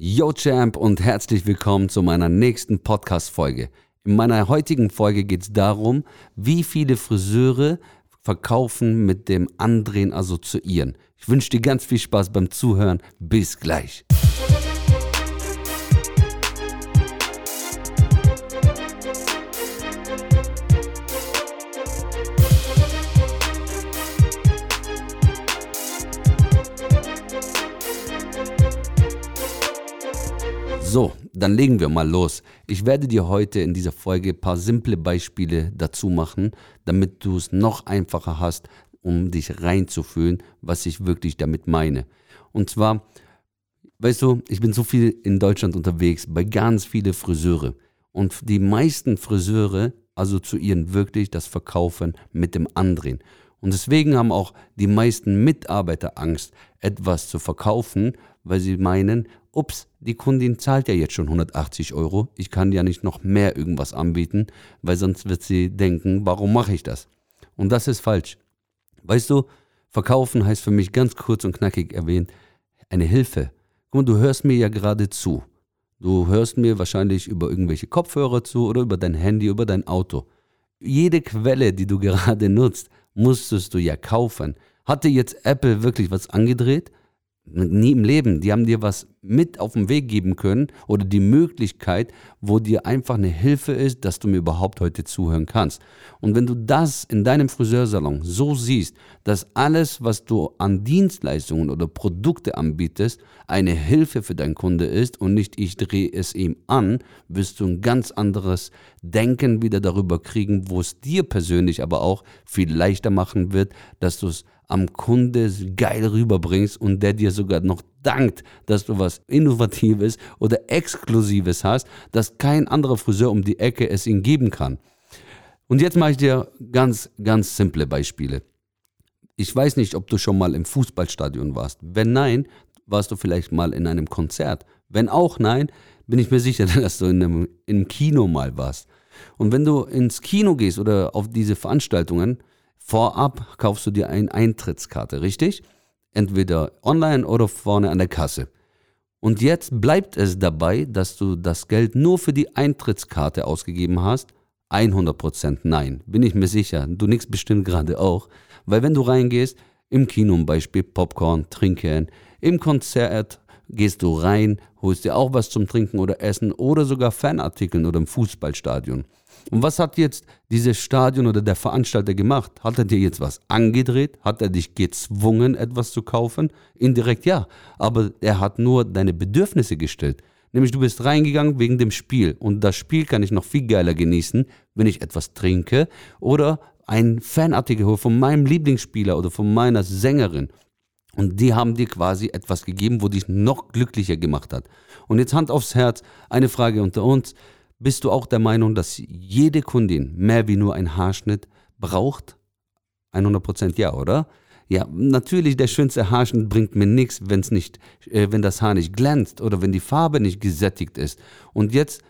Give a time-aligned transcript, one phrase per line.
[0.00, 3.68] Yo Champ und herzlich willkommen zu meiner nächsten Podcast-Folge.
[4.04, 6.04] In meiner heutigen Folge geht es darum,
[6.36, 7.80] wie viele Friseure
[8.22, 10.96] verkaufen mit dem Andrehen assoziieren.
[11.16, 13.02] Ich wünsche dir ganz viel Spaß beim Zuhören.
[13.18, 14.04] Bis gleich.
[30.90, 32.42] So, dann legen wir mal los.
[32.66, 36.52] Ich werde dir heute in dieser Folge ein paar simple Beispiele dazu machen,
[36.86, 38.70] damit du es noch einfacher hast,
[39.02, 42.06] um dich reinzufühlen, was ich wirklich damit meine.
[42.52, 43.06] Und zwar,
[43.98, 47.74] weißt du, ich bin so viel in Deutschland unterwegs, bei ganz vielen Friseure.
[48.12, 53.18] Und die meisten Friseure assoziieren wirklich das Verkaufen mit dem Andrehen.
[53.60, 58.12] Und deswegen haben auch die meisten Mitarbeiter Angst, etwas zu verkaufen,
[58.44, 62.82] weil sie meinen, ups, die Kundin zahlt ja jetzt schon 180 Euro, ich kann ja
[62.82, 64.46] nicht noch mehr irgendwas anbieten,
[64.82, 67.08] weil sonst wird sie denken, warum mache ich das?
[67.56, 68.38] Und das ist falsch.
[69.02, 69.44] Weißt du,
[69.88, 72.30] verkaufen heißt für mich ganz kurz und knackig erwähnt,
[72.88, 73.50] eine Hilfe.
[73.90, 75.42] Guck mal, du hörst mir ja gerade zu.
[76.00, 80.26] Du hörst mir wahrscheinlich über irgendwelche Kopfhörer zu oder über dein Handy, über dein Auto.
[80.78, 82.88] Jede Quelle, die du gerade nutzt,
[83.18, 84.54] musstest du ja kaufen.
[84.86, 86.90] Hatte jetzt Apple wirklich was angedreht?
[87.44, 88.40] Nie im Leben.
[88.40, 92.86] Die haben dir was mit auf den Weg geben können oder die Möglichkeit, wo dir
[92.86, 95.80] einfach eine Hilfe ist, dass du mir überhaupt heute zuhören kannst.
[96.20, 101.70] Und wenn du das in deinem Friseursalon so siehst, dass alles, was du an Dienstleistungen
[101.70, 106.56] oder Produkte anbietest, eine Hilfe für deinen Kunde ist und nicht ich drehe es ihm
[106.66, 108.70] an, wirst du ein ganz anderes
[109.02, 114.18] Denken wieder darüber kriegen, wo es dir persönlich aber auch viel leichter machen wird, dass
[114.18, 119.20] du es am Kunde geil rüberbringst und der dir sogar noch dankt, dass du was
[119.26, 124.78] Innovatives oder Exklusives hast, dass kein anderer Friseur um die Ecke es ihm geben kann.
[125.66, 128.42] Und jetzt mache ich dir ganz, ganz simple Beispiele.
[129.36, 131.78] Ich weiß nicht, ob du schon mal im Fußballstadion warst.
[131.82, 132.48] Wenn nein,
[132.86, 134.64] warst du vielleicht mal in einem Konzert.
[134.88, 135.70] Wenn auch nein,
[136.06, 138.88] bin ich mir sicher, dass du in einem, im Kino mal warst.
[139.36, 142.38] Und wenn du ins Kino gehst oder auf diese Veranstaltungen,
[142.88, 145.62] Vorab kaufst du dir eine Eintrittskarte, richtig?
[146.12, 148.48] Entweder online oder vorne an der Kasse.
[149.20, 154.32] Und jetzt bleibt es dabei, dass du das Geld nur für die Eintrittskarte ausgegeben hast?
[154.70, 156.86] 100% nein, bin ich mir sicher.
[156.88, 158.28] Du nix bestimmt gerade auch.
[158.66, 159.56] Weil wenn du reingehst,
[159.90, 162.08] im Kino zum Beispiel Popcorn, Trinken,
[162.40, 167.10] im Konzert gehst du rein, holst dir auch was zum Trinken oder Essen oder sogar
[167.10, 169.04] Fanartikeln oder im Fußballstadion.
[169.50, 172.52] Und was hat jetzt dieses Stadion oder der Veranstalter gemacht?
[172.62, 174.18] Hat er dir jetzt was angedreht?
[174.22, 176.50] Hat er dich gezwungen, etwas zu kaufen?
[176.74, 177.46] Indirekt ja,
[177.78, 180.22] aber er hat nur deine Bedürfnisse gestellt.
[180.52, 183.94] Nämlich du bist reingegangen wegen dem Spiel und das Spiel kann ich noch viel geiler
[183.94, 185.88] genießen, wenn ich etwas trinke
[186.20, 190.48] oder ein Fanartikel hole von meinem Lieblingsspieler oder von meiner Sängerin.
[191.18, 194.68] Und die haben dir quasi etwas gegeben, wo dich noch glücklicher gemacht hat.
[195.08, 197.34] Und jetzt Hand aufs Herz, eine Frage unter uns.
[197.80, 202.36] Bist du auch der Meinung, dass jede Kundin mehr wie nur ein Haarschnitt braucht?
[203.12, 204.28] 100% ja, oder?
[204.68, 208.94] Ja, natürlich, der schönste Haarschnitt bringt mir nichts, wenn's nicht, äh, wenn das Haar nicht
[208.94, 211.18] glänzt oder wenn die Farbe nicht gesättigt ist.
[211.52, 212.04] Und jetzt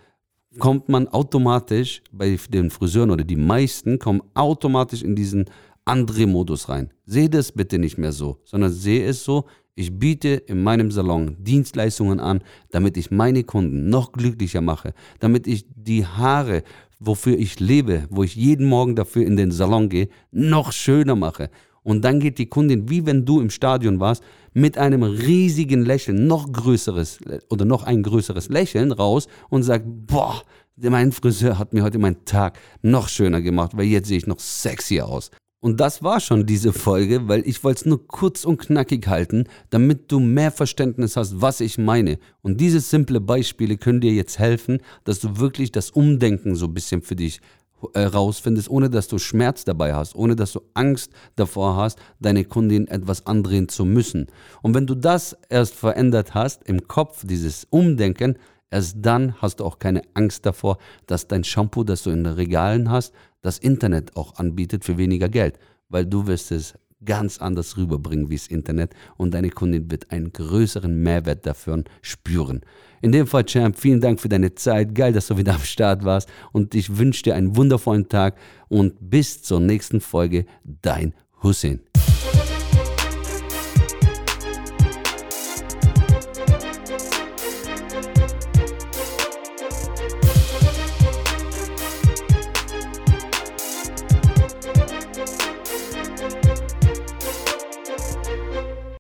[0.59, 5.47] kommt man automatisch bei den Friseuren oder die meisten kommen automatisch in diesen
[5.89, 6.91] André-Modus rein.
[7.07, 11.37] Sehe das bitte nicht mehr so, sondern sehe es so, ich biete in meinem Salon
[11.39, 16.65] Dienstleistungen an, damit ich meine Kunden noch glücklicher mache, damit ich die Haare,
[16.99, 21.49] wofür ich lebe, wo ich jeden Morgen dafür in den Salon gehe, noch schöner mache.
[21.85, 24.23] Und dann geht die Kundin, wie wenn du im Stadion warst,
[24.53, 30.43] mit einem riesigen Lächeln, noch größeres oder noch ein größeres Lächeln raus und sagt, boah,
[30.77, 34.41] mein Friseur hat mir heute meinen Tag noch schöner gemacht, weil jetzt sehe ich noch
[34.41, 35.31] sexier aus.
[35.61, 39.45] Und das war schon diese Folge, weil ich wollte es nur kurz und knackig halten,
[39.71, 42.19] damit du mehr Verständnis hast, was ich meine.
[42.43, 46.75] Und diese simple Beispiele können dir jetzt helfen, dass du wirklich das Umdenken so ein
[46.75, 47.41] bisschen für dich
[47.95, 52.45] äh, rausfindest, ohne dass du Schmerz dabei hast, ohne dass du Angst davor hast, deine
[52.45, 54.27] Kundin etwas andrehen zu müssen.
[54.63, 58.39] Und wenn du das erst verändert hast im Kopf, dieses Umdenken,
[58.71, 62.35] erst dann hast du auch keine Angst davor, dass dein Shampoo, das du in den
[62.35, 63.13] Regalen hast,
[63.43, 65.59] das Internet auch anbietet für weniger Geld,
[65.89, 66.75] weil du wirst es
[67.05, 72.63] ganz anders rüberbringen wie das Internet und deine Kundin wird einen größeren Mehrwert dafür spüren.
[73.01, 74.95] In dem Fall, Champ, vielen Dank für deine Zeit.
[74.95, 78.37] Geil, dass du wieder am Start warst und ich wünsche dir einen wundervollen Tag
[78.69, 80.47] und bis zur nächsten Folge.
[80.65, 81.88] Dein Hussein.